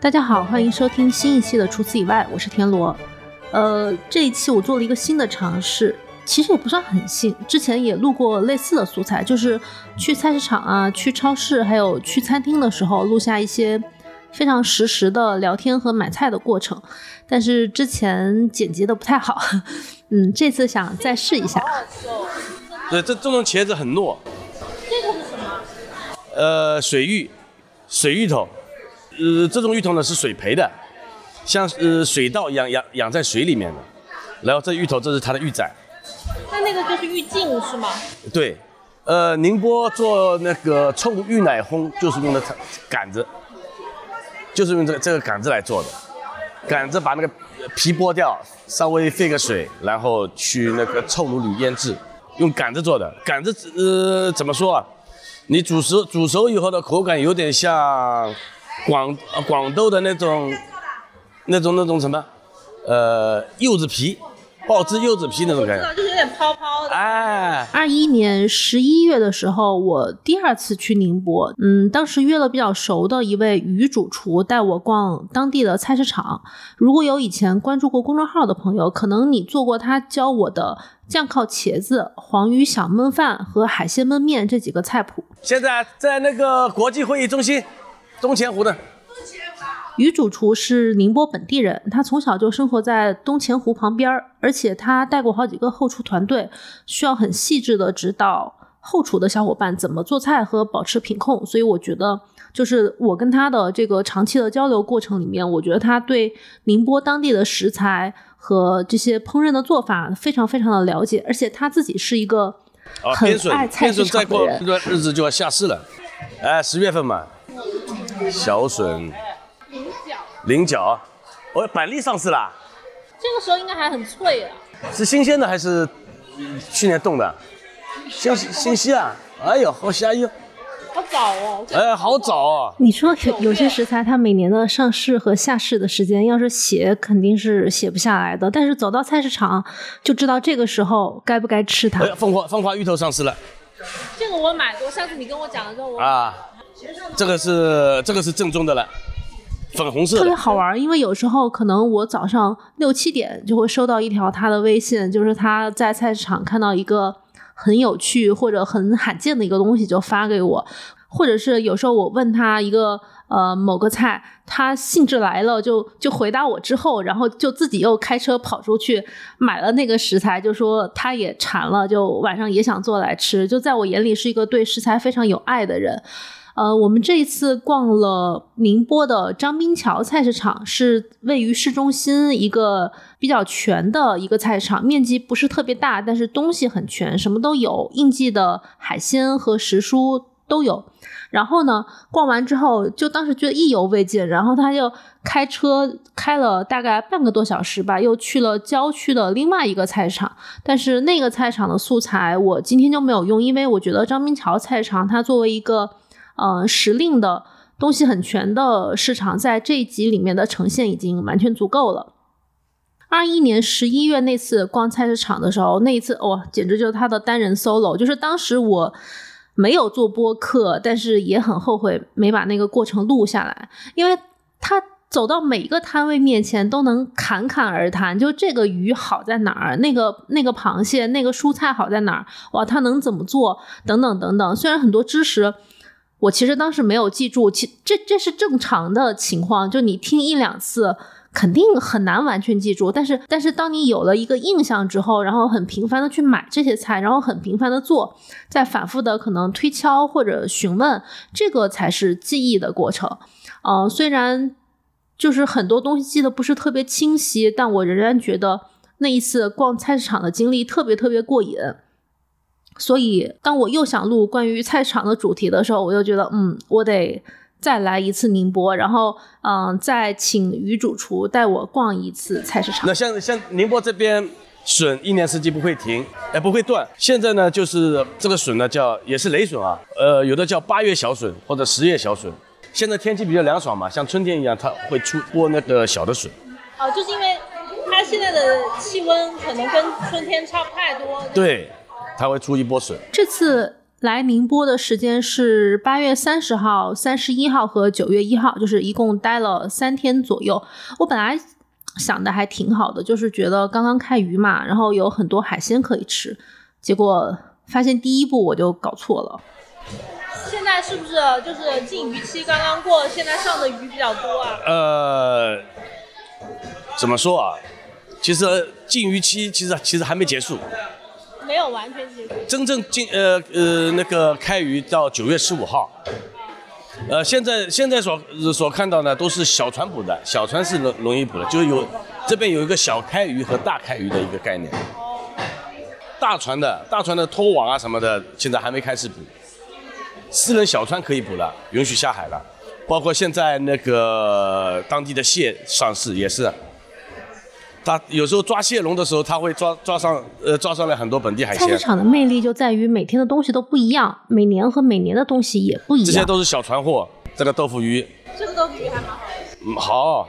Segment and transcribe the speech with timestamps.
[0.00, 2.96] 大家好，欢迎收听新一期的《除此以外》，我是田螺。
[3.52, 9.60] 呃，这一期我做了一个新的尝试，其实也不算很新，之前也录过类似的素材，就是
[9.96, 13.82] 去菜市场啊、去超市，还有去餐厅的时候录下一些
[14.32, 16.82] 非常实时的聊天和买菜的过程。
[17.26, 19.38] 但是之前剪辑的不太好，
[20.08, 21.62] 嗯，这次想再试一下。
[22.94, 24.16] 对，这这种茄子很糯。
[24.88, 25.60] 这个是什么？
[26.32, 27.28] 呃，水芋，
[27.88, 28.48] 水芋头。
[29.18, 30.70] 呃，这种芋头呢是水培的，
[31.44, 33.80] 像呃水稻一样养养在水里面的。
[34.42, 35.68] 然后这芋头这是它的芋仔。
[36.52, 37.88] 那那个就是芋茎是吗？
[38.32, 38.56] 对，
[39.02, 42.40] 呃，宁波做那个臭芋奶烘就是用的
[42.88, 43.26] 杆子，
[44.54, 45.88] 就是用这个这个杆子来做的。
[46.68, 47.28] 杆子把那个
[47.74, 51.96] 皮剥掉，稍微沸个水，然后去那个臭卤里腌制，
[52.38, 53.14] 用杆子做的。
[53.24, 54.84] 杆子呃怎么说啊？
[55.46, 58.34] 你煮熟煮熟以后的口感有点像。
[58.88, 60.52] 广广豆的那种，
[61.46, 62.22] 那种那种什么，
[62.84, 64.18] 呃，柚子皮，
[64.68, 66.90] 爆汁柚子皮那种感觉， 就是有点泡泡的。
[66.90, 76.42] 哎，二一年十一月的时候，我第二次去宁波，嗯，当时约了比较熟的一位鱼主厨带我逛当地的菜市场。
[76.76, 85.24] 如果有以前关注过公众号的朋友，可能你做过他教我的酱烤茄子、黄鱼小焖饭和海鲜焖面这几个菜谱。
[85.42, 87.62] 现在在那个国际会议中心。
[88.20, 88.74] 东钱湖的
[89.96, 96.50] 鱼主厨是宁波本地人，他从小就生活在东钱湖旁边而且他带过好几个后厨团队，
[96.84, 101.46] 需要很细致的指导后厨的小伙伴怎么做菜和保持品控。
[101.46, 102.20] 所以我觉得，
[102.52, 112.56] 就是我跟他的这个长期的交流过程里面，我觉得他对宁波当地的食材和这些烹饪的做法非常非常的了解，而且他自己是一个
[113.16, 114.58] 很爱菜市场的人。
[114.58, 115.84] 这段日子就要下市了，
[116.42, 117.26] 哎，十月份嘛。
[118.30, 119.12] 小笋，
[120.46, 120.98] 菱角，
[121.54, 122.52] 哦，板栗上市啦。
[123.18, 124.50] 这个时候应该还很脆啊。
[124.92, 125.88] 是新鲜的还是
[126.70, 127.34] 去年冻的？
[128.10, 129.16] 新新鲜啊！
[129.42, 130.28] 哎呦，好香哟。
[130.92, 131.66] 好早哦。
[131.72, 132.74] 哎，好早哦。
[132.78, 138.50] 你说有有些食材，它每年的上市和下市的时间，要是写肯定是写不下来的。
[138.50, 139.64] 但是走到菜市场，
[140.02, 142.04] 就知道这个时候该不该吃它。
[142.04, 143.34] 哎凤凰凤凰芋头上市了。
[144.18, 145.98] 这个我买过，上次你跟我讲的时候我。
[145.98, 146.34] 啊。
[147.16, 148.86] 这个是这个是正宗的了，
[149.76, 150.80] 粉红色，特别好玩。
[150.80, 157.14] 因为有时候可能我早上六七点就会收到一条他的微信，就是他在菜市场看到一个
[157.54, 160.66] 很有趣或者很罕见的一个东西，就发给我。
[161.08, 169.00] 或者是有时候我问他一个呃某个菜，他兴致来了就就回答我之后，然后就自己又开车跑出去
[169.38, 173.46] 买了那个食材，就说他也馋了，就晚上也想做来吃。
[173.46, 176.02] 就在我眼里是一个对食材非常有爱的人。
[176.54, 190.84] 呃，我们这一次逛了宁波的张滨桥菜市场，是位于市中心一个比较全的一个菜场，面积不是特别大，但是东西很全，什么都有，应季的海鲜和时蔬都有。
[191.30, 194.92] 然后呢，逛完之后就当时觉得意犹未尽，然后他就
[195.24, 200.30] 开车开了大概半个多小时吧，又去了郊区的另外一个菜场。
[200.62, 205.90] 但是那个菜场的素材我今天就没有用，因为我觉得张滨桥菜场它作为一个。
[206.36, 207.44] 呃，时令的
[207.78, 212.12] 东西很全的市场，在这一集里面的呈现已经完全足够了。
[213.08, 217.96] 二一年十一月那次逛菜市场的时候，那一次哇，简直就是他的单人 solo。
[217.96, 218.94] 就是当时我
[219.54, 224.18] 没有做播客，但是也很后悔没把那个过程录下来，因为
[224.58, 234.56] 他走到每一个摊位面前都能侃侃而谈，就这个鱼好在哪儿，那个那个螃蟹，那个蔬菜好在哪儿，哇，他能怎么做，等等等等。
[234.56, 235.54] 虽然很多知识。
[236.24, 240.96] 我其实当时没有记住，其这这是正常的情况，就你听一两次
[241.32, 242.90] 肯定很难完全记住。
[242.90, 248.16] 但是但是当你有了一个印象之后，然后很频繁的去买这些菜，然后很频繁的做，
[248.48, 251.02] 再反复的可能推敲或者询问，
[251.34, 253.18] 这个才是记忆的过程。
[253.62, 254.54] 呃，虽然
[255.18, 258.62] 就是很多东西记得不是特别清晰，但我仍然觉得
[258.98, 261.56] 那一次逛菜市场的经历特别特别过瘾。
[262.76, 267.22] 所以，当我又想录关于菜场的主题的时候，我又觉得，嗯，我得
[267.60, 272.86] 再来一次宁波，然后，嗯，再请女主厨带我逛一次菜市场。
[272.86, 274.28] 那像像宁波这边，
[274.64, 276.86] 笋一年四季不会停，哎，不会断。
[276.98, 282.32] 现在呢，就是这个笋呢，叫也是雷笋啊，呃，有的叫八月小笋或者十月小笋。
[282.72, 286.28] 现在天气比较凉爽嘛，像春天一样，它会出播那个小的笋。
[286.78, 287.38] 哦，就是因为
[287.88, 288.40] 它现在的
[288.80, 291.22] 气温可能跟春天差不太多。
[291.32, 291.70] 对。
[292.16, 292.98] 它会出一波水。
[293.12, 300.62] 这次来宁波的时间是八月三十号、三十一号和九月一号，就是一共待了三天左右。
[300.98, 301.38] 我本来
[301.96, 306.36] 想的还挺好的，就是觉得刚刚开渔嘛，然后有很多海鲜可以吃，
[306.80, 309.40] 结果发现第一步我就搞错了。
[310.50, 311.14] 现在是不是
[311.44, 314.58] 就是禁渔期刚刚过，现在上的鱼比较多啊？
[314.66, 315.60] 呃，
[316.98, 317.54] 怎么说啊？
[318.20, 320.58] 其实禁渔期其实其实还没结束，
[321.44, 322.34] 没有完全结束。
[322.48, 325.90] 真正禁呃呃那个开渔到九月十五号。
[327.10, 328.18] 呃，现在现在所
[328.52, 331.86] 所看到呢，都是小船捕的，小船是容容易捕的，就是有
[332.26, 334.72] 这边有一个小开渔和大开渔的一个概念。
[336.20, 339.16] 大船的大船的拖网啊什么的，现在还没开始捕。
[340.30, 342.40] 私人小船可以捕了，允许下海了。
[342.86, 346.50] 包括现在那个当地的蟹上市也是，
[347.84, 351.68] 他有时候抓蟹笼的时候，他会抓抓上呃抓上来很多本地海鲜。
[351.68, 356.06] 菜市场的魅力就在于每天的东西都不一样，每年和每年的东西也不一样。
[356.06, 358.06] 这些都是小船货，这个豆腐鱼，
[358.38, 359.20] 这个豆腐鱼还蛮好。
[359.66, 360.28] 嗯，好，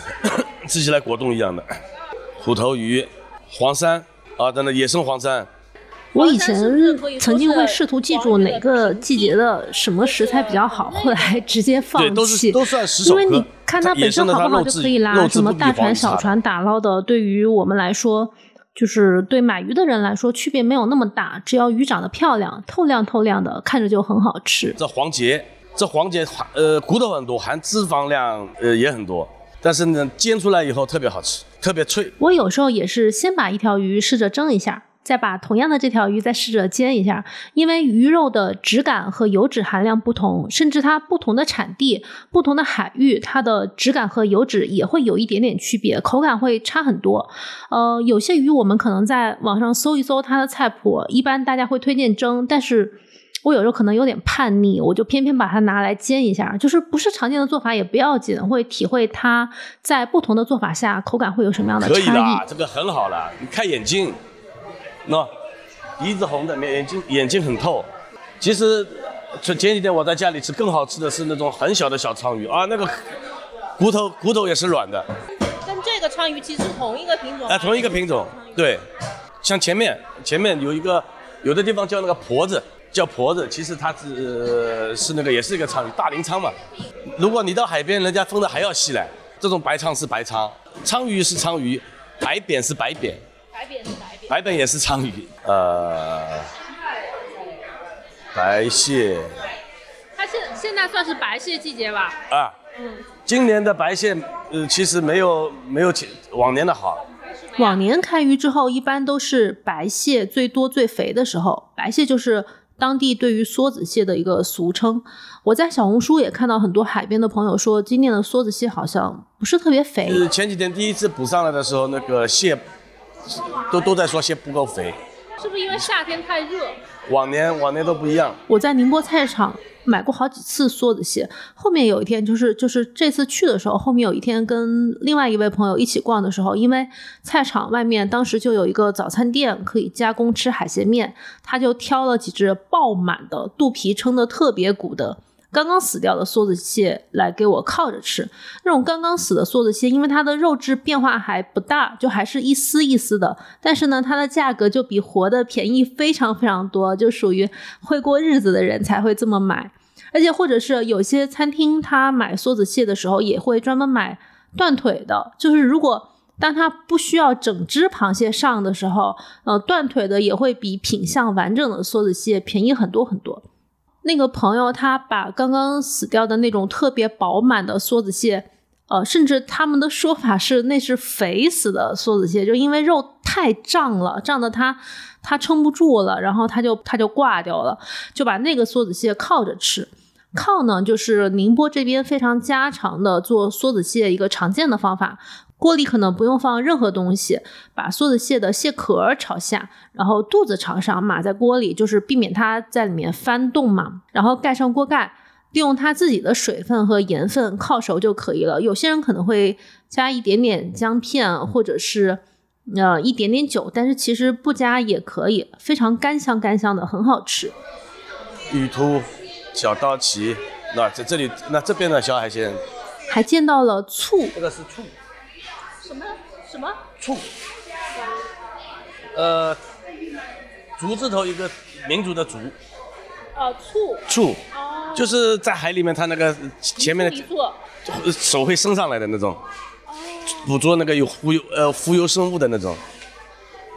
[0.66, 1.62] 吃起来果冻一样的。
[2.40, 3.06] 虎头鱼、
[3.50, 4.00] 黄鳝
[4.36, 5.44] 啊，等等，野生黄鳝。
[6.16, 6.56] 我以前
[7.20, 12.08] 曾经会试图记住哪个季节的什么食材比较好，后来直接放弃。
[12.08, 18.32] 对，都是都算因为你看它本身好不好就可以啦，什么大船小船打捞的，对于我们来说，
[18.74, 24.74] 就是对买鱼的人来说区别没有那么大，只要鱼长得漂亮、透亮透亮的，看着就很好吃。
[24.76, 29.28] 这黄节，这黄节含呃骨头很多，含脂肪量呃也很多，
[29.60, 32.12] 但是呢煎出来以后特别好吃，特别脆。
[32.18, 34.84] 我有时候也是先把一条鱼试着蒸一下。
[35.06, 37.24] 再把同样的这条鱼再试着煎一下，
[37.54, 47.30] 因为鱼肉的质感和油脂含量不同，甚至它不同的产地、不同的海域，它的质感和油脂也会有一点点区别，口感会差很多。
[47.70, 53.00] 呃，有些鱼我们可能在网上搜一搜它的菜谱，一般大家会推荐蒸，但是
[53.44, 59.48] 我有时候可能有点叛逆，我就偏偏把它拿来煎一下，就是不是常见的做法也不要紧，会体会它
[59.80, 62.02] 在不同的做法下口感会有什么样的差异。
[62.02, 64.12] 可以的，这个很好了，你看眼睛。
[65.08, 65.26] 喏，
[66.00, 67.84] 鼻子红的，眼睛眼睛很透。
[68.38, 68.86] 其实，
[69.40, 72.88] 前前几天我在家里吃，更好吃的是那种很小的小鲳鱼啊，那个
[73.78, 75.04] 骨头骨头也是软的。
[75.66, 77.48] 跟这个鲳鱼其实同一个品种。
[77.48, 78.26] 哎，同一个品种，
[78.56, 78.78] 对。
[79.42, 81.02] 像前面前面有一个，
[81.44, 82.60] 有的地方叫那个婆子，
[82.90, 86.50] 叫婆子，其实它是是那个也是一个鲳鱼，大鳞鲳嘛。
[87.16, 89.06] 如果你到海边，人家分的还要细嘞。
[89.38, 90.50] 这种白鲳是白鲳，
[90.84, 91.80] 鲳鱼是鲳鱼，
[92.18, 93.14] 白扁是白扁。
[93.52, 96.40] 白扁是白扁，白本也是鲳鱼，呃，
[98.34, 99.20] 白蟹。
[100.16, 102.12] 它现现在算是白蟹季节吧？
[102.30, 102.94] 啊，嗯，
[103.24, 104.16] 今年的白蟹，
[104.50, 107.06] 呃，其实没有没有前往年的好。
[107.58, 112.44] 往年开渔之后，一般都是白蟹最多最肥的时候，白蟹就是
[112.76, 115.02] 当地对于梭子蟹的一个俗称。
[115.44, 120.08] 我在小红书也看到很多海边的朋友说，今年的梭子蟹好像不是特别肥。
[120.10, 122.58] 是前几天第一次捕上来的时候，那个蟹。
[123.72, 124.94] 都都在说蟹不够肥，
[125.40, 126.66] 是不是因为夏天太热？
[127.10, 128.34] 往年往年都不一样。
[128.46, 136.88] 我在宁波菜市场买过好几次梭子蟹，后面有一天就是就是这次去的时候，后面有一天跟另外一位朋友一起逛的时候，因为
[137.22, 141.14] 菜场外面当时就有一个早餐店可以加工吃海鲜面，
[141.44, 145.18] 他就挑了几只爆满的肚皮撑得特别鼓的。
[145.52, 148.28] 刚刚死掉的梭子蟹来给我靠着吃，
[148.64, 157.48] 那种刚刚死的梭子蟹，因为它的肉质变化还不大，就还是一丝一丝的，但是呢，它的价格就比活的便宜非常非常多，就属于
[157.80, 159.70] 会过日子的人才会这么买。
[160.12, 164.18] 而且或者是有些餐厅，他买梭子蟹的时候也会专门买
[164.56, 173.42] 断腿的，就是如果当他不需要整只螃蟹上的时候，呃，断腿的也会比品相完整的梭子蟹便宜很多很多。
[174.06, 178.48] 那个朋友他把刚刚死掉的那种特别饱满的梭子蟹，
[178.88, 184.78] 呃，甚至他们的说法是那是肥死的梭子蟹，就因为肉太胀了，胀得他
[185.22, 187.78] 他撑不住了，然后他就他就挂掉了，
[188.14, 189.88] 就把那个梭子蟹靠着吃。
[190.34, 195.18] 靠呢，就是宁波这边非常家常的做梭子蟹一个常见的方法。
[195.58, 197.40] 锅里可能不用放任何东西，
[197.74, 204.02] 把梭子蟹的蟹壳朝下，然后肚子朝上码在锅里，就是避免它在里面翻动嘛。
[204.12, 205.14] 然后盖上锅盖，
[205.52, 208.60] 利用它自己的水分和盐分靠熟就可以了。
[208.60, 209.56] 有些人可能会
[209.88, 212.18] 加一点点姜片，或者是
[212.76, 217.50] 呃一点点酒，但是其实不加也可以，非常干香干香的，很好吃。
[218.52, 219.00] 玉兔、
[219.54, 220.36] 小刀鳍，
[220.76, 222.52] 那在这里，那这边的小海鲜，
[223.10, 224.82] 还见到了醋，这个是醋。
[225.86, 226.04] 什么
[226.50, 226.72] 什么？
[227.00, 227.16] 醋？
[229.14, 229.56] 呃，
[230.80, 231.48] 竹字头一个
[231.88, 232.38] 民族的竹，
[233.36, 239.36] 呃，醋，醋，哦，就是在海里面，它那个前面的手会伸上来的那种，
[240.46, 242.76] 捕捉那个有浮游呃浮游生物的那种。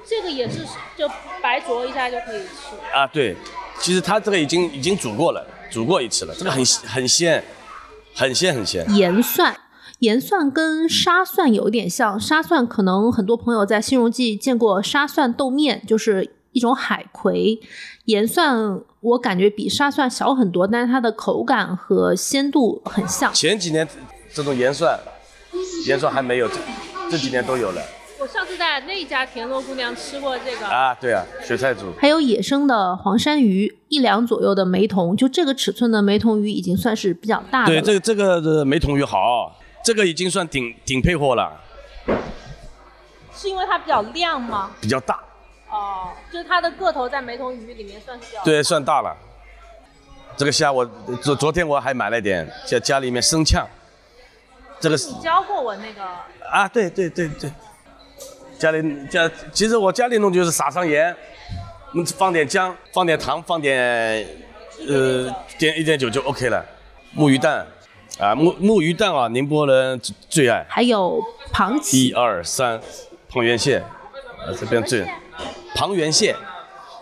[0.05, 0.65] 这个也是
[0.97, 1.07] 就
[1.43, 2.75] 白灼一下就可以吃。
[2.91, 3.35] 啊，对，
[3.79, 7.43] 其实它这个已经已经煮过了，煮过一次了，这个很很鲜，
[8.15, 8.83] 很鲜很鲜。
[8.95, 9.55] 盐蒜，
[9.99, 17.59] 盐蒜跟沙蒜有点像，沙蒜可能很多朋友在新荣记见过沙蒜豆面，就是一种海葵。
[18.05, 23.33] 盐蒜我感觉比沙蒜小很多，但是它的口感和鲜度很像。
[23.33, 23.87] 前几年
[24.33, 24.97] 这种盐蒜，
[25.85, 26.55] 盐蒜还没有，这
[27.11, 27.81] 这几年都有了
[28.21, 31.85] 我上次在那家田螺姑娘吃过这个，啊，对啊，雪菜煮。
[31.97, 41.59] 还有野生的黄山鱼，一两左右的梅童，就这个尺寸的梅童鱼已经算是比较大的对，这个这个的梅童鱼好，这个已经算顶顶配货了，
[43.33, 44.71] 是因为它比较亮吗？
[44.81, 45.19] 比较大，
[45.69, 49.15] 哦，就是它的个头在梅童鱼里面算是比较对，算大了。
[50.37, 50.85] 这个虾我
[51.21, 53.67] 昨昨天我还买了点，在家里面生呛。
[54.79, 56.01] 这个是你教过我那个，
[56.49, 57.51] 啊，对对对对，
[58.57, 61.13] 家里家其实我家里弄就是撒上盐，
[61.93, 64.25] 嗯，放点姜，放点糖，放点
[64.87, 66.65] 呃点一点酒就 OK 了。
[67.11, 67.67] 木鱼蛋
[68.19, 70.65] 啊，木木鱼蛋啊，宁波人最最爱。
[70.67, 71.23] 还有
[71.53, 72.81] 螃蟹一，二三，
[73.29, 73.81] 庞元蟹，
[74.45, 75.07] 呃这边最
[75.73, 76.35] 庞元蟹，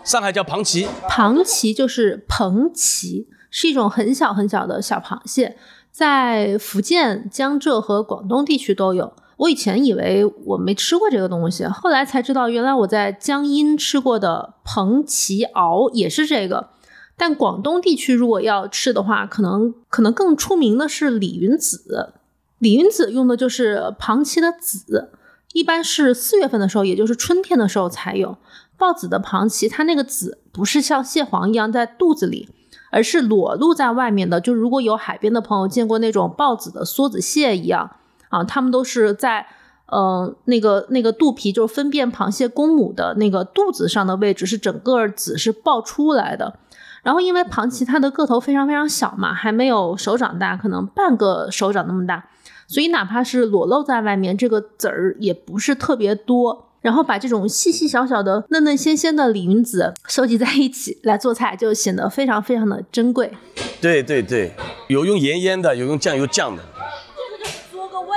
[0.04, 5.58] 上海叫螃蜞，螃蜞就是蓬蜞，是一种很小很小的小螃蟹，
[5.92, 9.14] 在福建、江浙和广东地区都有。
[9.38, 16.70] 我以前以为我没吃过这个东西，后来才知道，原来我在江阴吃过的蓬蜞螯也是这个。
[17.18, 22.14] 但广东地区如果要吃的话，可能可能更出名的是李云子。
[22.60, 25.10] 李云子用的就是螃蜍的籽，
[25.54, 28.38] 一般是四月份的时候，也就是春天的时候才有。
[28.78, 32.48] 抱子的螃蜍，它那个籽不是像蟹黄一样在肚子里，
[32.92, 34.40] 而是裸露在外面的。
[34.40, 37.96] 就如果有海边的朋友见过那种抱子的梭子蟹一样
[38.30, 39.48] 啊，它们都是在
[39.88, 46.60] 呃那个那个肚皮，就是分辨螃蟹公母的那个肚子上的位置，是整个籽是爆出来的。
[47.08, 52.26] 然后因为螃蜍它的个头非常非常小嘛，还没有手掌大，可能半个手掌那么大，
[52.68, 56.68] 所以哪怕是裸露在外面，这个籽儿也不是特别多。
[56.82, 63.32] 然后把这种细细小小的、嫩嫩鲜鲜的李云子收集在一起来做菜，就显得非常非常的珍贵。
[63.80, 64.52] 对对对，
[64.90, 68.10] 有用盐腌的，有用酱油酱的，这个就是做个味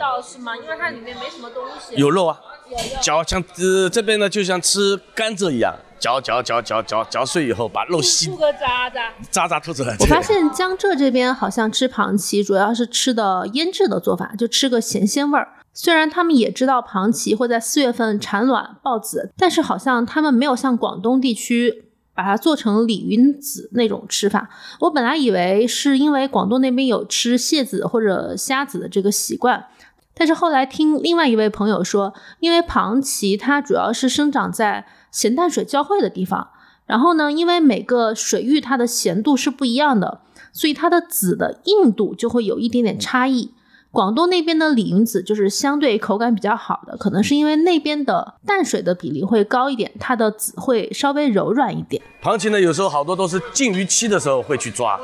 [0.00, 0.56] 道是吗？
[0.56, 1.94] 因为它里面没什么东西。
[1.96, 2.38] 有肉啊。
[3.00, 9.96] 嚼像呃这边呢就像吃甘蔗一样，嚼嚼嚼嚼嚼嚼碎以后把肉吸吐个渣渣，渣渣吐出来。
[10.00, 15.48] 我发现江浙这边好像吃螃蜍主要是吃的腌制的做法，就吃个咸鲜味儿。
[15.72, 21.84] 虽然他们也知道螃蜍会在四月份产卵抱子，但是好像他们没有像广东地区
[22.14, 24.48] 把它做成鲤鱼子那种吃法。
[24.80, 29.66] 我本来以为是因为广东那边有吃蟹子或者虾子的这个习惯，
[30.18, 36.48] 但是后来听另外一位朋友说，因为螃蜍它主要是生长在咸淡水交汇的地方，
[36.86, 40.20] 然后呢，因为每个水域它的咸度是不一样的，
[40.52, 43.54] 所以它的籽的硬度就会有一点点差异。
[43.90, 52.02] 广东那边的李云子就是相对口感比较好的，可能是因为那边的淡水的比例会高一点，它的籽会稍微柔软一点。
[52.22, 55.00] 螃蟹呢，有时候好多都是禁渔期的时候会去抓，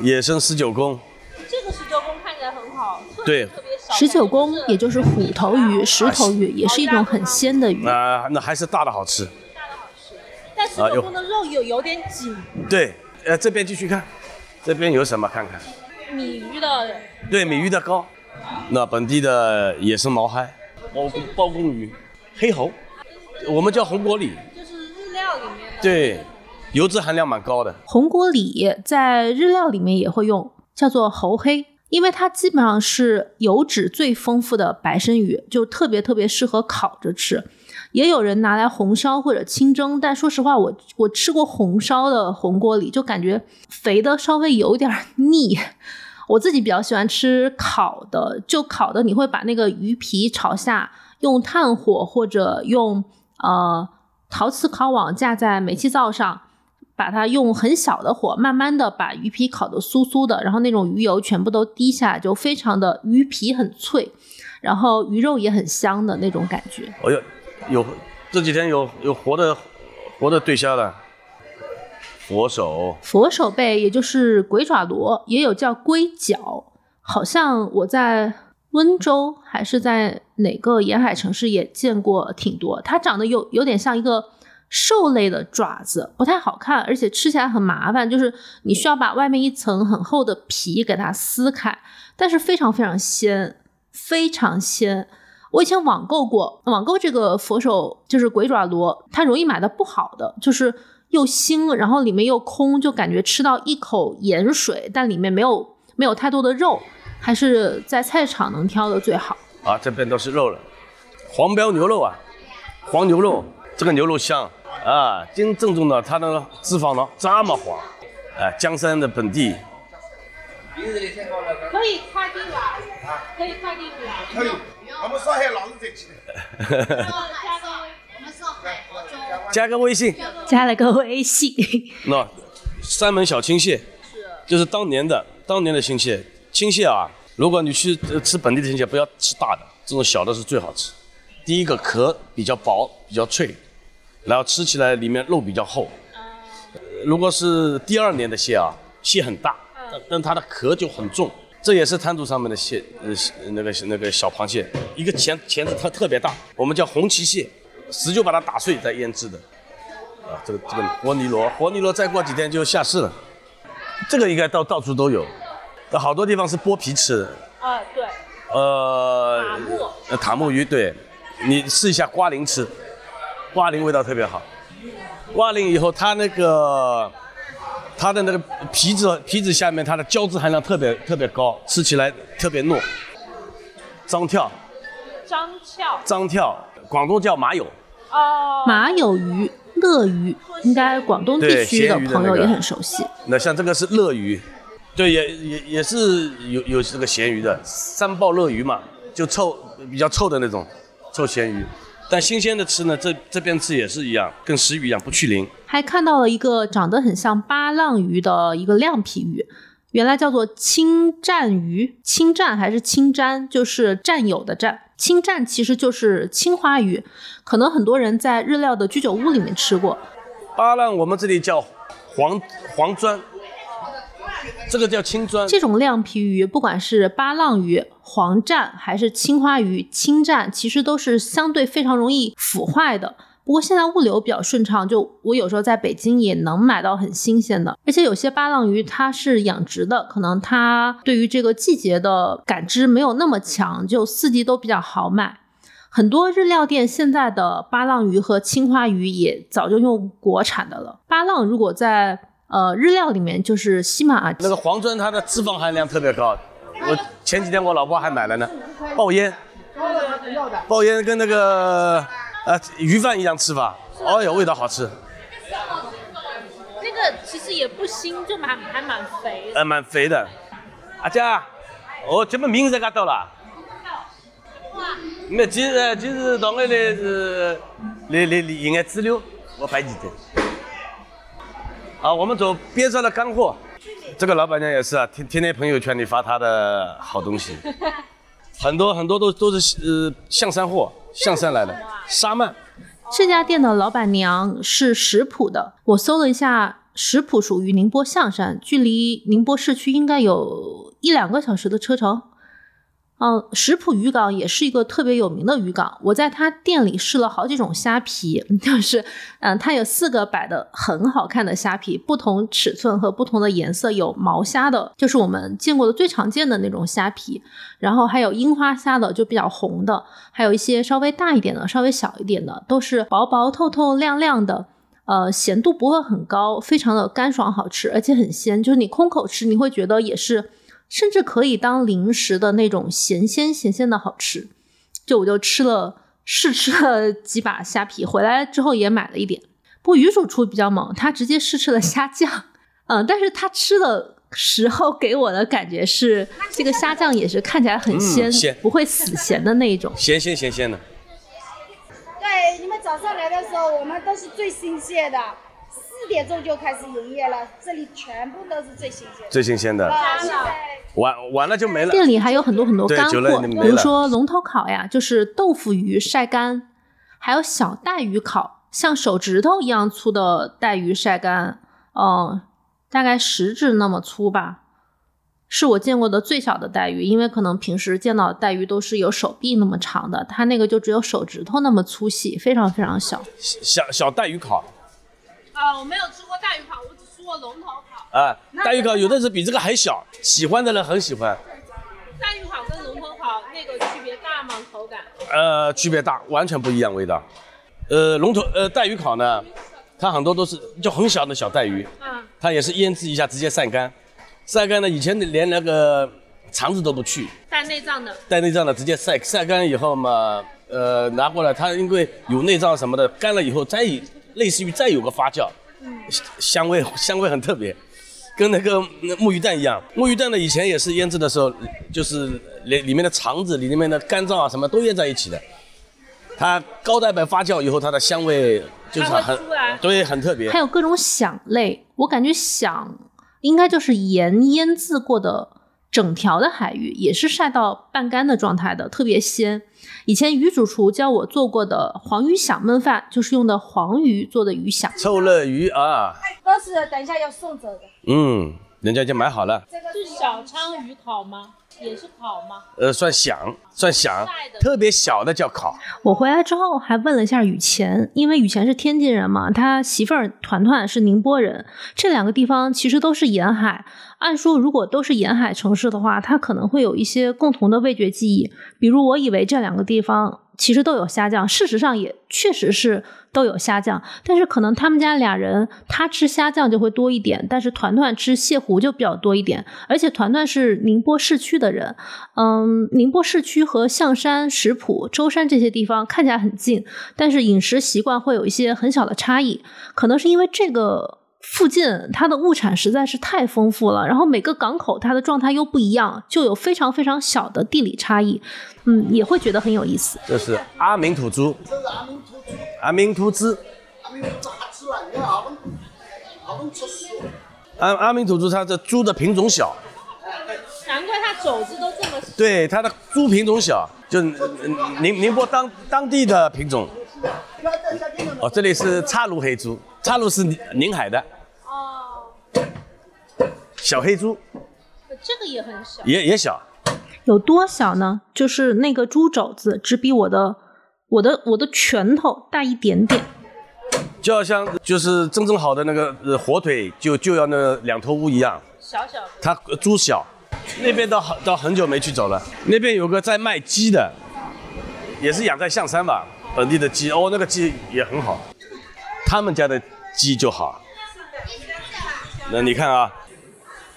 [0.00, 0.96] 野生十九公，
[1.48, 1.97] 这个十九公看起来很好，特
[3.28, 3.46] 对。
[3.90, 7.86] 十九公也就是虎头鱼、石头鱼，也是一种很鲜的鱼。
[7.86, 9.24] 啊、那还是大的好吃。
[9.24, 10.14] 大的好吃，
[10.56, 12.34] 但十九公的肉有有点紧，
[12.70, 12.94] 对，
[13.26, 14.02] 呃，这边继续看，
[14.64, 15.60] 这边有什么看看？
[16.14, 16.96] 米鱼的
[17.30, 18.06] 对，米鱼的膏，
[18.70, 20.54] 那本地的野生毛嗨，
[20.94, 21.92] 包公包公鱼，
[22.38, 22.70] 黑猴，
[23.50, 25.82] 我们叫红果鲤，就是日料里面的。
[25.82, 26.20] 对，
[26.72, 27.74] 油脂含量蛮高的。
[27.84, 37.44] 红果鲤在日料里面也会用，叫做猴黑，因为它基本上是油脂最丰富的白身鱼，就特别特别适合烤着吃。
[37.92, 45.58] 也有人拿来红烧或者清蒸，但说实话，我我吃过红烧的红锅里，就感觉肥的稍微有点腻。
[46.28, 53.02] 我自己比较喜欢吃烤的，就烤的你会把那个鱼皮朝下，用炭火或者用
[53.38, 53.88] 呃
[54.28, 56.42] 陶瓷烤网架在煤气灶上，
[56.98, 64.10] 把它用很小的火，慢慢的把鱼皮烤得酥酥的，然后那种鱼油全部都滴下来，就非常的鱼皮很脆，
[64.60, 66.92] 然后鱼肉也很香的那种感觉。
[67.04, 67.22] 哎呦，
[67.70, 67.86] 有
[68.32, 69.56] 这几天有有活的
[70.18, 70.92] 活的对虾了，
[72.18, 78.32] 佛手，佛手贝也就是鬼爪螺，也有叫龟脚，好像我在
[78.72, 82.82] 温州还是在哪个沿海城市也见过挺多。
[82.82, 84.24] 它长得有有点像一个
[84.68, 88.32] 兽类的爪子，不太好看，而且吃起来很麻烦，就是
[88.64, 91.78] 你需要把外面一层很厚的皮给它撕开，
[92.16, 93.56] 但是非常非常鲜，
[93.92, 95.08] 非常鲜。
[95.52, 100.74] 我以前网购过，网购这个佛手就是鬼爪螺，它容易买的不好的，就是
[101.08, 106.78] 又腥，然后里面又空，就感觉吃到一口盐水，但里面没有没有太多的肉，
[107.18, 109.34] 还是在菜场能挑的最好。
[109.64, 110.58] 啊，这边都是肉了，
[111.32, 112.14] 黄标牛肉啊，
[112.82, 113.42] 黄牛肉，
[113.74, 114.50] 这个牛肉香
[114.84, 117.78] 啊，真正宗的，它的脂肪呢这么黄，
[118.38, 119.54] 哎，江山的本地，
[120.74, 122.78] 可以快递吧？
[123.36, 123.90] 可以快递吗？
[124.34, 124.50] 可以，
[125.02, 126.16] 我们上海老是在起的。
[127.04, 127.68] 加个
[128.16, 129.14] 我们上海、杭州、
[129.50, 130.14] 加个微信，
[130.46, 131.54] 加了个微信，
[132.06, 132.26] 那
[132.82, 133.80] 三门小青蟹，
[134.46, 140.92] 就是当年的当年的青蟹，青蟹啊，如果你去呃吃本地的青蟹，不要吃大的，这种小的是最好吃。
[141.44, 143.54] 第一个壳比较薄，比较脆，
[144.28, 145.88] 然后吃起来里面肉比较厚。
[146.74, 149.56] 呃如果是第二年的蟹啊，蟹很大，
[149.90, 151.30] 但但它的壳就很重。
[151.62, 153.08] 这也是滩涂上面的蟹，呃，
[153.50, 157.48] 那个那个小螃蟹，一个钳钳子它特别大，我们叫红旗蟹，
[157.90, 159.38] 死就把它打碎再腌制的。
[160.24, 163.12] 啊，这个这个活泥螺，活泥螺再过几天就下市了。
[164.08, 165.24] 这个应该到到处都有，
[165.90, 167.28] 那好多地方是剥皮吃的。
[167.60, 168.04] 啊，对，
[168.52, 170.94] 呃，塔木呃塔木鱼，对，
[171.46, 172.66] 你试一下瓜鳞吃，
[173.52, 174.42] 瓜鳞味道特别好。
[175.34, 177.10] 瓜鳞以后，它那个
[177.96, 178.38] 它的那个
[178.72, 182.80] 皮子皮子下面，它的胶质含量特别特别高，吃起来特别糯。
[184.06, 184.50] 张跳，
[185.26, 186.00] 张跳。
[186.04, 186.56] 张跳，
[186.88, 187.64] 广东叫马友，
[188.10, 193.04] 哦，马友鱼、乐鱼，应该广东地区的朋友也很熟悉。
[193.26, 194.40] 那像这个是乐鱼，
[194.96, 198.80] 对，也也也是有有这个咸鱼的，三鲍乐鱼嘛，
[199.12, 199.58] 就臭
[199.90, 200.66] 比较臭的那种
[201.12, 201.66] 臭咸鱼。
[202.10, 205.46] 但新鲜的吃呢，这这边吃也是一样，跟石鱼一样不去鳞。
[205.66, 209.46] 还看到了一个长得很像八浪鱼的一个亮皮鱼，
[209.90, 214.80] 原来叫做青占鱼，青占还是青占，就是占有的占。
[214.96, 217.04] 青占其实就是青花鱼，
[217.44, 219.98] 可能很多人在日料的居酒屋里面吃过。
[220.56, 222.40] 八浪我们这里叫黄
[222.74, 223.20] 黄砖，
[224.70, 225.48] 这个叫青砖。
[225.48, 233.16] 这种亮皮鱼，不管是巴浪鱼、黄蘸还是青花鱼、青蘸，其实都是相对非常容易腐坏的。
[233.44, 237.78] 不过现在物流比较顺畅，就我有时候在北京也能买到很新鲜的。
[237.86, 245.38] 而且有些巴浪鱼它是养殖的，可能它对于这个季节的感知没有那么强，就四季都比较好买。
[245.88, 251.00] 很多日料店现在的巴浪鱼和青花鱼也早就用国产的了。
[251.08, 256.36] 巴浪如果在呃日料里面就是西马那个黄砖它的脂肪含量特别高，
[256.80, 258.48] 我前几天我老婆还买了呢，
[258.96, 259.32] 爆烟，
[260.66, 262.04] 爆烟跟那个
[262.46, 264.88] 呃鱼饭一样吃法，哦哟味道好吃，
[266.82, 269.58] 那个其实也不腥，就蛮还蛮肥的。
[269.58, 270.26] 呃蛮肥的。
[271.02, 271.20] 阿姐，
[272.08, 273.28] 哦怎么名字噶到了。
[275.28, 277.60] 没，其实其实当然的是
[278.08, 279.20] 来来来应该资料，
[279.58, 280.37] 我摆几的。
[282.00, 283.56] 好，我们走边上的干货。
[284.16, 287.56] 这个老板娘也是啊，天天天朋友圈里发她的好东西，
[288.60, 292.54] 很多很多都都是呃象山货，象山来的沙曼。
[293.10, 302.22] 这家店的老板娘是食谱的，我搜了一下，食谱属于宁波象山，距离宁波市区应该有一两个小时的车程。
[303.20, 305.98] 嗯，食谱渔港也是一个特别有名的渔港。
[306.04, 309.04] 我在他店里试了好几种虾皮， 就是，
[309.40, 317.42] 嗯，它有四个摆的很好看的虾皮，不同尺寸和不同的颜色，有毛虾的，就是我们见过的最常见的那种虾皮，
[317.78, 324.66] 然后还有樱花虾的，就比较红的，还有一些稍微大一点的，稍微小一点的，都是薄薄透透亮亮的。
[325.06, 328.62] 呃，咸度不会很高，非常的干爽好吃，而且很鲜。
[328.62, 330.50] 就是你空口吃，你会觉得也是，
[330.88, 334.48] 甚至可以当零食的那种咸鲜咸鲜的好吃。
[335.06, 339.40] 就我就吃了试吃了几把虾皮，回来之后也买了一点。
[339.80, 342.44] 不过鱼主厨比较猛，他直接试吃了虾酱，
[342.88, 349.90] 嗯，但是他吃的时候给我的感觉是，这个虾酱也是看起来很鲜，嗯鲜不会死咸的那一种。
[349.96, 350.78] 咸鲜咸鲜的。
[352.20, 355.18] 对，你们早上来的时候，我们都是最新鲜的，
[356.00, 359.30] 四点钟就开始营业了，这里全部都是最新鲜的。
[359.30, 360.34] 最新鲜的，啊，现在
[360.94, 361.90] 晚晚了就没了。
[361.90, 366.68] 店里还有很多很多干货，比如说龙头烤呀，就是豆腐鱼晒干，
[367.18, 371.60] 还有小带鱼烤，像手指头一样粗的带鱼晒干，
[371.94, 372.40] 嗯，
[372.90, 374.60] 大概食指那么粗吧。
[375.50, 383.22] 是我见过的最小的带鱼，因为可能平时见到的带鱼都是有手臂那么长的，它那个就只有手指头那么粗细，非常非常小。
[383.38, 384.62] 小小带鱼烤
[385.58, 388.16] 啊，我没有吃过带鱼烤，我只吃过龙头烤。
[388.16, 391.36] 啊，带鱼烤有的是比这个还小，喜欢的人很喜欢。
[392.20, 394.54] 带鱼烤跟龙头烤那个区别大吗？
[394.70, 395.00] 口感？
[395.32, 397.20] 呃，区别大，完全不一样味道。
[397.90, 399.44] 呃，龙头呃带鱼烤呢，
[399.98, 403.92] 它很多都是就很小的小带鱼，嗯，它也是腌制一下直接晒干，
[404.46, 406.08] 晒干呢以前连那个
[406.52, 408.16] 肠子都不去，带内脏的。
[408.28, 414.00] 带内脏的直接晒晒干以后嘛，呃拿过来，它因为有内脏什么的，干了以后再以
[414.38, 415.48] 类似于再有个发酵，
[416.38, 417.74] 香味 香味很特别，
[418.36, 419.82] 跟那个那木鱼蛋一样。
[419.94, 421.52] 木鱼蛋呢以前也是腌制的时候，
[421.92, 425.40] 就是里里面的肠子、里面的肝脏啊什么都腌在一起的。
[426.36, 429.36] 它高蛋白发酵以后，它的香味就是很
[429.80, 430.60] 对很特别还。
[430.60, 432.96] 有各种响类，我感觉响
[433.40, 435.48] 应该就是盐腌制过的
[435.90, 439.62] 整条的海鱼，也是晒到半干的状态的，特别鲜。
[440.04, 444.90] 以前鱼主厨教我做过的黄鱼响焖饭，就是用的黄鱼做的鱼响。
[444.98, 446.12] 臭鲢鱼啊，
[446.44, 447.80] 都是等一下要送走的。
[448.06, 451.54] 嗯，人家已经买好了，这个是小鲳鱼烤吗？
[451.80, 452.64] 也是烤吗？
[452.76, 454.26] 呃，算响，算响，
[454.60, 455.78] 特别小的叫烤。
[456.02, 463.84] 我回来之后还问了一下雨前，因为雨前是天津人嘛，他媳妇儿团团是宁波人，这两个地方其实都是沿海。
[464.18, 468.50] 按说如果都是沿海城市的话，它可能会有一些共同的味觉记忆。
[468.78, 479.64] 比如我以为这两个地方其实都有虾酱，事实上也确实是都有虾酱，但是可能他们家俩人他吃虾酱就会多一点，但是团团吃蟹糊就比较多一点。
[479.86, 481.94] 而且团团是宁波市区的人，
[482.34, 489.62] 嗯，宁波市区和象山、石浦、舟山这些地方看起来很近，但是饮食习惯会有一些很小的差异。
[489.94, 498.42] 可能是因为这个附近它的物产实在是太丰富了，然后每个港口它的状态又不一样，就有非常非常小的地理差异。
[498.84, 500.18] 嗯，也会觉得很有意思。
[500.26, 501.54] 这是阿明土猪，
[502.80, 503.56] 阿明土猪，
[504.04, 504.86] 阿明土猪
[507.78, 509.76] 阿明土猪，它的猪的品种小，
[510.88, 512.32] 难怪它肘子都这么细。
[512.36, 514.20] 对，它的猪品种小，就
[515.00, 516.88] 宁波当当地的品种。
[518.40, 521.18] 哦，这里是岔路黑猪，岔路是宁宁海的
[521.66, 522.32] 哦，
[523.76, 524.38] 小黑猪，
[525.22, 526.02] 这个也很小。
[526.04, 526.62] 也也小，
[527.24, 528.22] 有多小呢？
[528.32, 530.56] 就是那个猪肘子只比我的
[531.08, 533.22] 我的我的拳头大一点点。
[534.20, 538.60] 就好像就是真正好的那个呃火腿，就就要那两头乌一样。
[538.80, 540.24] 小小的，它呃猪小，
[540.80, 542.40] 那边倒好倒很久没去走了。
[542.66, 544.12] 那边有个在卖鸡的，
[545.20, 548.40] 也是养在象山吧，本地的鸡哦，那个鸡也很好，
[549.28, 549.80] 他们家的
[550.16, 550.80] 鸡就好。
[552.50, 553.12] 那你看啊，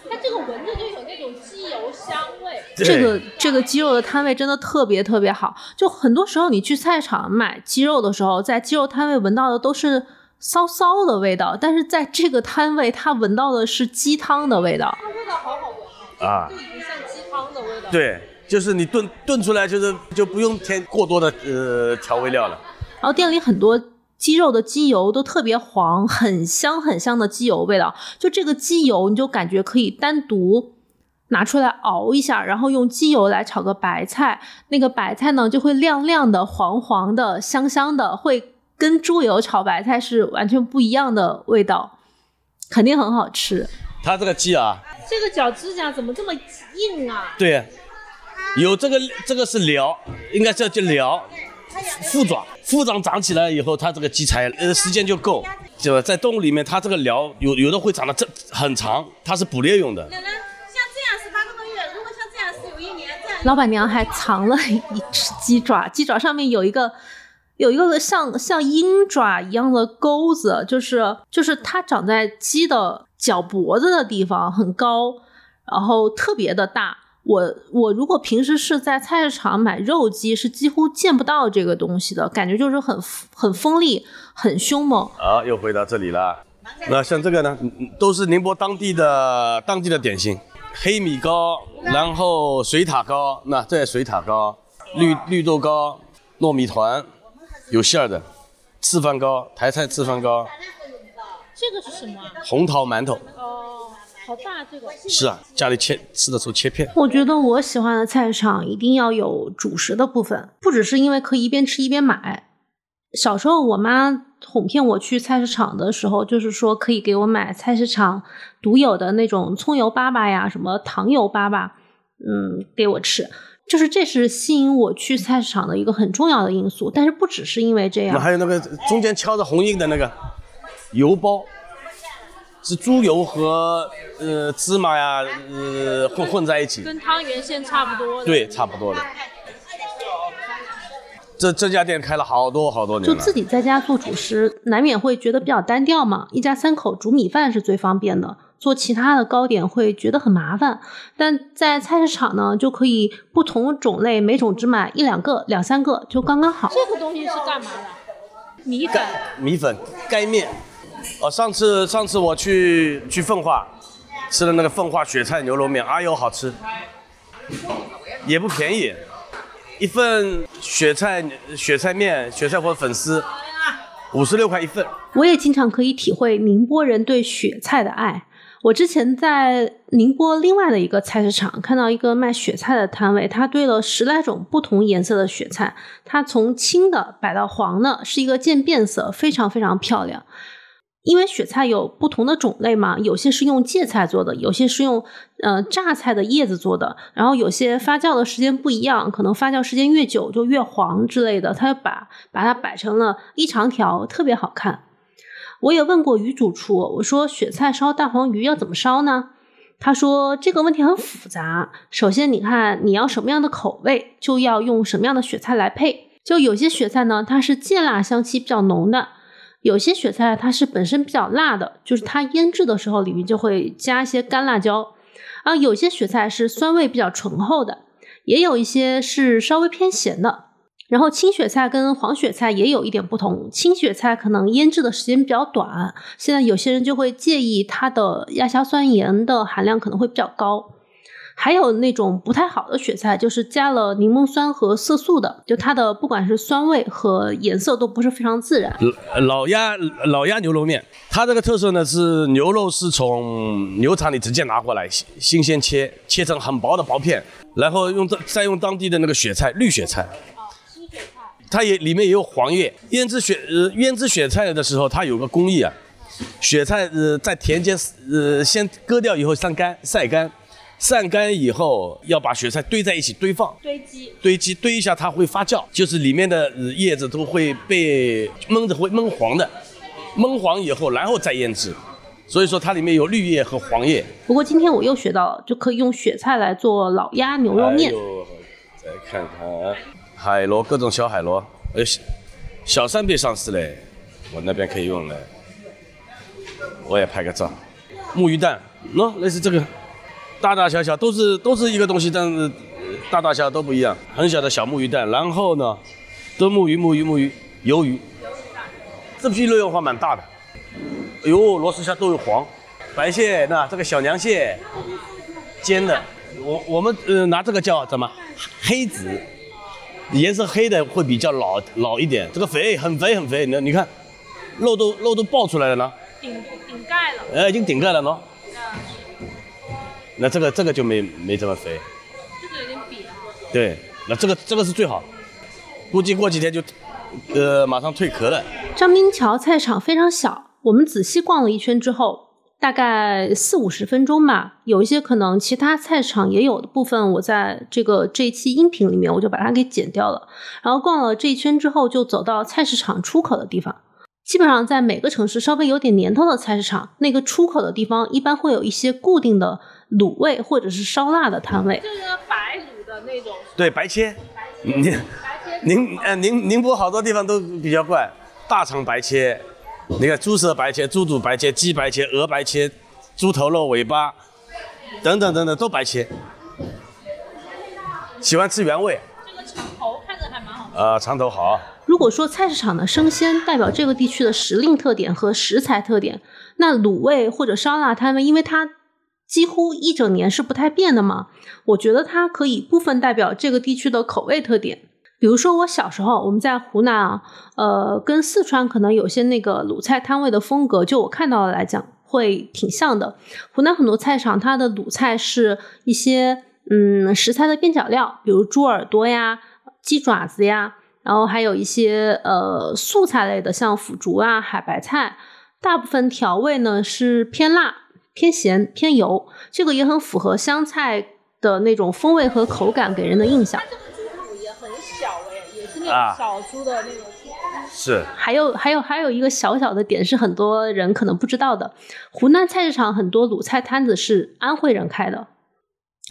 [0.09, 2.61] 它这个闻着就有那种鸡油香味。
[2.75, 10.05] 这个这个鸡肉的摊位真的特别特别好，就很多时候你去菜场买鸡肉的时候，在鸡肉摊位闻到的都是
[10.37, 14.97] 骚骚的味道，但是在这个摊位，它闻到的是鸡汤的味道。
[14.99, 15.69] 它味道好好
[16.19, 22.59] 闻啊就已经像鸡汤的味道。，对，就是你炖炖出来就是就不用添过多的呃调味料了。
[22.99, 23.81] 然后店里很多
[24.21, 27.95] 鸡肉的鸡油都特别黄，很香很香的鸡油味道。
[28.19, 30.75] 就这个鸡油，你就感觉可以单独
[31.29, 41.97] 拿出来熬一下，然后用鸡油来炒个白菜，那个白菜呢就会亮亮的、黄黄的、香香的，会跟猪油炒白菜是完全不一样的味道，
[42.69, 43.67] 肯定很好吃。
[44.03, 44.77] 它这个鸡啊，
[45.09, 47.33] 这个脚指甲怎么这么硬啊？
[47.39, 47.67] 对，
[48.57, 49.97] 有这个这个是髎，
[50.31, 51.19] 应该叫叫髎，
[52.03, 55.43] 腹爪，腹爪长起来以后，它这个鸡才呃时间就够，
[55.81, 56.01] 对吧？
[56.01, 60.03] 在动物里面，它这个髎有有的会长得这很长，它是捕猎用的。
[60.09, 63.09] 奶奶，像这样是八个多月，如果像这样是有一年，
[63.43, 66.91] 老板娘还藏了一只鸡爪，鸡爪上面有一个
[67.57, 75.15] 有一个像像鹰爪一样的钩子，就是就是它长在鸡的脚脖子的地方，很高，
[75.71, 76.97] 然后特别的大。
[77.23, 82.99] 我我如果平时是在菜市场买肉鸡，是几乎见不到这个东西的，感觉就是很
[83.35, 85.09] 很锋利、很凶猛。
[85.17, 86.43] 好，又回到这里了。
[86.89, 87.57] 那像这个呢，
[87.99, 90.39] 都是宁波当地的当地的点心，
[90.73, 94.57] 黑米糕，然后水塔糕，那这水塔糕，
[94.95, 95.99] 绿绿豆糕，
[96.39, 97.03] 糯米团，
[97.71, 98.21] 有馅儿的，
[98.79, 100.47] 赤饭糕，台菜粢饭糕，
[101.55, 102.31] 这个是什么啊？
[102.45, 103.80] 红桃馒头，哦，
[104.25, 104.87] 好大这个。
[105.09, 106.89] 是啊，家里切吃的时候切片。
[106.95, 112.43] 我觉得我喜欢的菜市场一定要有主食的部分，不只是因为可以一边吃一边买，
[113.13, 118.23] 小时候我妈哄骗我去菜市场的时候，就是说可以给我买菜市场
[118.61, 121.69] 独有的那种葱油粑粑呀，什么糖油粑粑，
[122.19, 123.27] 嗯，给我吃。
[123.69, 130.11] 就是这是吸引我去菜市场的一个很重要的因素，但是不只是因为这样，还有那个中间敲着红印的那个
[130.91, 131.41] 油包，
[132.61, 135.21] 是猪油和呃芝麻呀
[135.51, 138.25] 呃混混在一起，跟汤圆馅差不多的。
[138.25, 139.01] 对，差不多的。
[141.37, 146.27] 这这家店开了好多好多年了，就自己在家做主食，难免会觉得比较单调嘛。
[146.29, 150.79] 一家三口煮米饭是最方便的，做其他的糕点会觉得很麻烦。
[151.17, 156.69] 但在菜市场呢，就可以不同种类，每种只买一两个、两三个就刚刚好。
[156.71, 158.63] 这个东西是干嘛的？
[158.63, 159.01] 米粉。
[159.39, 159.75] 米粉
[160.07, 160.47] 盖面。
[161.21, 163.67] 哦，上次上次我去去奉化
[164.29, 166.51] 吃的那个奉化雪菜牛肉面，哎呦好吃，
[168.25, 168.93] 也不便宜。
[169.79, 171.23] 一份雪菜
[171.55, 173.23] 雪菜面、雪菜或粉丝，
[174.13, 174.85] 五十六块一份。
[175.15, 178.25] 我也经常可以体会宁波人对雪菜的爱。
[178.63, 190.23] 我之前在宁波另外的一个菜市场看到一个卖雪菜的摊位，他堆了十来种不同颜色的雪菜，它从青的摆到黄的，是一个渐变色，非常非常漂亮。
[191.03, 195.03] 因为雪菜有不同的种类嘛，有些是用芥菜做的，有些是用
[195.41, 201.53] 呃榨菜的叶子做的，然后有些发酵的时间不一样，可能发酵时间越久就越黄之类的。
[201.53, 204.83] 他就把把它摆成了一长条，特别好看。
[205.61, 209.29] 我也问过鱼主厨，我说雪菜烧大黄鱼要怎么烧呢？
[209.79, 211.71] 他说这个问题很复杂。
[211.89, 216.11] 首先，你看你要什么样的口味，就要用什么样的雪菜来配。
[216.23, 219.07] 就有些雪菜呢，它是芥辣香气比较浓的。
[219.61, 224.93] 有些雪菜它是本身比较辣的，就是它腌制的时候里面就会加一些干辣椒，
[225.43, 227.79] 啊，有些雪菜是酸味比较醇厚的，
[228.25, 230.45] 也有一些是稍微偏咸的。
[230.87, 240.71] 然后青雪菜跟黄雪菜也有一点不同，青雪菜可能腌制的时间比较短，现在有些人就会介意它的亚硝酸盐的含量可能会比较高。
[241.43, 248.71] 还有那种不太好的雪菜，就是加了柠檬酸和色素的，就它的不管是酸味和颜色都不是非常自然。
[249.25, 249.75] 老鸭
[250.05, 257.23] 老鸭牛肉面，它这个特色呢是牛肉是从牛场里直接拿过来，新新鲜切，切成很薄的薄片，
[257.55, 260.07] 然后用再用当地的那个雪菜绿雪菜，
[261.49, 262.71] 它也里面也有黄叶。
[262.91, 265.73] 腌制雪呃腌制雪菜的时候，它有个工艺啊，
[266.39, 267.75] 雪菜呃在田间
[268.11, 270.31] 呃先割掉以后晒干晒干。
[270.81, 279.47] 晒干以后，要把雪菜堆在一起堆放，堆积，堆积堆一下，它会发酵，就是里面的叶子都会被闷着，会闷黄的，
[280.15, 281.71] 闷黄以后，然后再腌制，
[282.25, 284.03] 所以说它里面有绿叶和黄叶。
[284.25, 287.93] 不过今天我又学到了，就可以用雪菜来做老鸭牛肉面。
[288.75, 289.75] 再看看
[290.15, 291.83] 海螺，各种小海螺，呃，
[292.65, 293.77] 小扇贝上市嘞，
[294.33, 295.15] 我那边可以用嘞，
[296.87, 297.53] 我也拍个照。
[298.15, 298.59] 木鱼蛋，
[298.95, 299.63] 喏，类似这个。
[300.41, 302.51] 大大小小都是都是一个东西，但是
[303.11, 303.95] 大大小小都不一样。
[304.15, 305.77] 很小的小木鱼蛋，然后呢，
[306.37, 307.31] 都木鱼木鱼木鱼
[307.63, 307.99] 鱿鱼，
[309.19, 310.23] 这批肉的话蛮大的。
[311.23, 312.43] 哎呦，螺丝虾都有黄，
[312.95, 314.57] 白蟹那这个小娘蟹
[315.61, 316.01] 煎的，
[316.43, 318.11] 我我们呃拿这个叫什么
[318.63, 319.07] 黑子，
[320.11, 322.27] 颜色黑的会比较老老一点。
[322.33, 323.87] 这个肥很肥很肥，你你看
[324.57, 326.33] 肉都肉都爆出来了呢，顶
[326.67, 328.17] 顶盖了，呃已经顶盖了喏。
[330.21, 331.79] 那这个这个就没没这么肥，
[332.39, 333.51] 这个有点瘪。
[333.51, 333.75] 对，
[334.07, 335.03] 那这个这个是最好，
[335.91, 336.61] 估计过几天就，
[337.33, 338.43] 呃，马上蜕壳了。
[338.75, 342.27] 张滨桥菜场非常小，我们仔细逛了一圈之后，
[342.59, 344.59] 大概四五十分钟吧。
[344.65, 350.27] 有一些可能其他菜场也有的部分，我在这个这一期音频里面我就把它给剪掉了。
[350.61, 353.77] 然后逛了这一圈之后，就走到菜市场出口的地方。
[354.31, 359.59] 基本上在每个城市稍微有点年头的菜市场，那个出口的地方一般会有一些固定的。
[359.89, 363.33] 卤味或者是烧腊的摊位，就是白卤的那种。
[363.57, 364.15] 对，白切。
[364.63, 364.81] 宁
[365.63, 368.09] 宁呃宁宁波好多地方都比较怪，
[368.47, 369.41] 大肠白切，
[369.99, 372.71] 你看猪舌白切、猪肚白切、鸡白切、鹅白切、
[373.17, 374.13] 猪头肉尾巴
[375.03, 376.07] 等等等等都白切。
[378.21, 378.97] 喜欢吃原味。
[379.27, 379.99] 这个肠头。
[380.73, 381.59] 呃，长头好。
[381.85, 386.21] 如果说菜市场的生鲜代表这个地区的时令特点和食材特点，
[386.57, 388.69] 那卤味或者烧腊摊位，因为它。
[389.27, 391.27] 几乎一整年是不太变的嘛？
[391.67, 394.79] 我觉得它可以部分代表这个地区的口味特点。
[395.21, 397.21] 比如说我小时候我们在湖南啊，
[397.55, 403.15] 呃，跟四川可能有些那个卤菜摊位的风格，就我看到的来讲会挺像的。
[403.53, 409.39] 湖南很多菜场它的卤菜是一些嗯食材的边角料，比如猪耳朵呀、
[409.81, 415.17] 鸡爪子呀，然后还有一些呃素菜类的，像腐竹啊、海白菜。
[415.61, 417.75] 大部分调味呢是偏辣、
[418.13, 421.05] 偏咸、偏油，这个也很符合湘菜
[421.39, 423.61] 的那种风味和口感给人的印象。
[423.61, 427.29] 它这个猪肚也很小哎，也是那啊种小猪的那种猪。
[427.73, 431.73] 是还有还有还有一个小小的点是很多人可能不知道的，
[432.11, 435.27] 湖南菜市场很多鲁菜摊子是安徽人开的，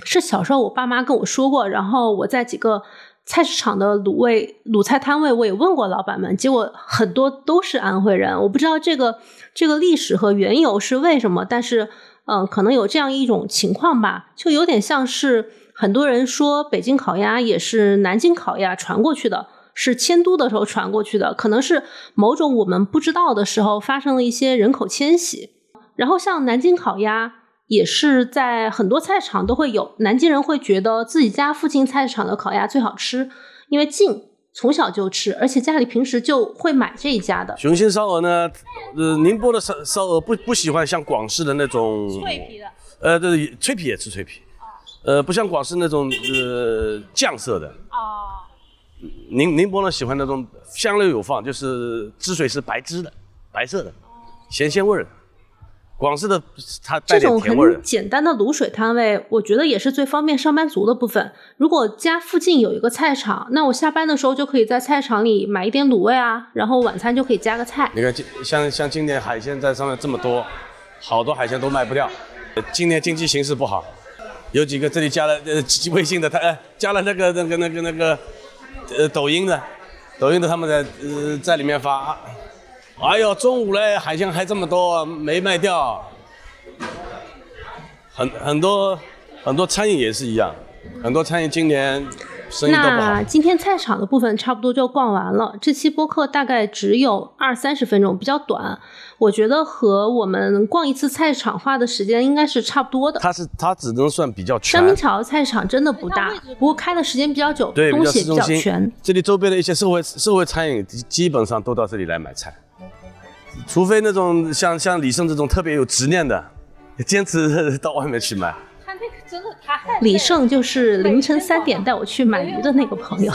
[0.04, 2.82] 是小时候我爸妈跟我说过，然后我在几个
[3.30, 9.20] 菜市场的卤味卤菜摊位我也问过老板们，结果很多都是安徽人，我不知道这个
[9.54, 11.90] 这个历史和缘由是为什么，但是
[12.24, 19.46] 嗯、可能有这样一种情况吧，就有点像是很多人说北京烤鸭也是南京烤鸭传过去的。
[19.72, 25.50] 是迁都的时候传过去的，可能是某种我们不知道的时候发生了一些人口迁徙。
[25.94, 27.34] 然后像南京烤鸭，
[27.70, 33.30] 也是在很多菜场都会有，南京人会觉得自己家附近菜市场的烤鸭最好吃，
[33.68, 37.56] 因为近，从小就吃，而且家里平时就会买这一家的。
[37.56, 38.50] 雄心烧鹅呢，
[38.96, 42.66] 呃，宁波的烧烧鹅不不喜欢像广式的那种脆皮的，
[42.98, 44.40] 呃，对，脆皮也吃脆皮，
[45.04, 47.68] 呃，不像广式那种呃酱色的。
[47.88, 48.50] 啊，
[49.30, 53.12] 宁宁波呢喜欢那种香料有放，就是汁水是白汁的，
[53.52, 53.92] 白色的，
[54.50, 55.10] 咸鲜味儿的。
[56.00, 56.42] 广式的
[56.82, 57.38] 它带这种。
[57.38, 61.30] 很简单的卤水摊位，我觉得也是最方便上班族的部分。
[61.58, 67.90] 如果家附近有一个菜场，那我下班的时候就可以在菜场里买一点卤味啊，然后晚餐就可以加个菜。
[67.94, 70.42] 你看今像像今年海鲜在上面这么多，
[71.00, 72.08] 好多海鲜都卖不掉。
[72.54, 73.84] 呃今年经济形势不好，
[74.52, 78.18] 有几个这里加了呃微信的，他呃加了那个那个那个那个
[78.96, 79.62] 呃抖音的，
[80.18, 82.18] 抖音的他们在呃在里面发，
[83.02, 86.06] 哎呦中午嘞海鲜还这么多没卖掉，
[88.12, 88.98] 很很多
[89.42, 90.54] 很多餐饮也是一样，
[91.02, 92.06] 很多餐饮今年
[92.50, 93.22] 生意都不好那。
[93.22, 95.54] 今天菜场的部分差不多就逛完了。
[95.60, 98.78] 这期播客大概只有二三十分钟，比较短。
[99.18, 103.20] 我觉得和我们逛一次菜场花的时间应该是差不多的。
[103.20, 108.90] 它是它只能算比较全香槟，桥菜场真的不大不过开的时间比较久，对，东西也比较全。。
[109.02, 112.54] 这里周边的一些社会社会餐饮基基本上都到这里来买菜，
[113.66, 116.42] 除非那种像像李胜这种特别有执念的，
[117.06, 118.54] 坚持到外面去买。
[120.00, 123.32] 李胜就是凌晨三点带我去买鱼的那个朋友，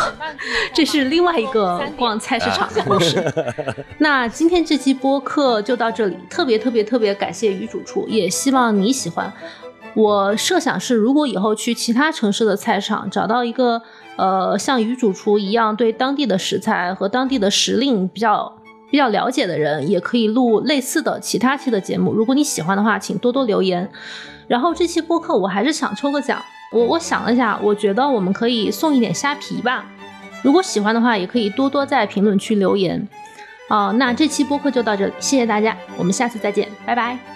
[0.74, 3.24] 这是另外一个逛菜市场的故事。
[4.00, 9.32] 那今天这期播客就到这里，特别特别特别感谢于主厨，也希望你喜欢。
[9.96, 13.82] 我设想是，如果以后去其他城市的菜场，找到一个
[14.18, 18.58] 呃像于主厨一样对当地的食材和当地的时令比较
[18.92, 22.12] 比较了解的人，也可以录类似的其他期的节目。
[22.12, 23.90] 如果你喜欢的话，请多多留言。
[24.48, 29.86] 然后这期播客我还是想抽个奖，我我想了一下，我觉得我们可以送一点虾皮吧。
[30.44, 33.08] 如果喜欢的话，也可以多多在评论区留言。
[33.68, 37.35] 啊、那这期播客就到这里，谢谢大家，我们下次再见，拜拜。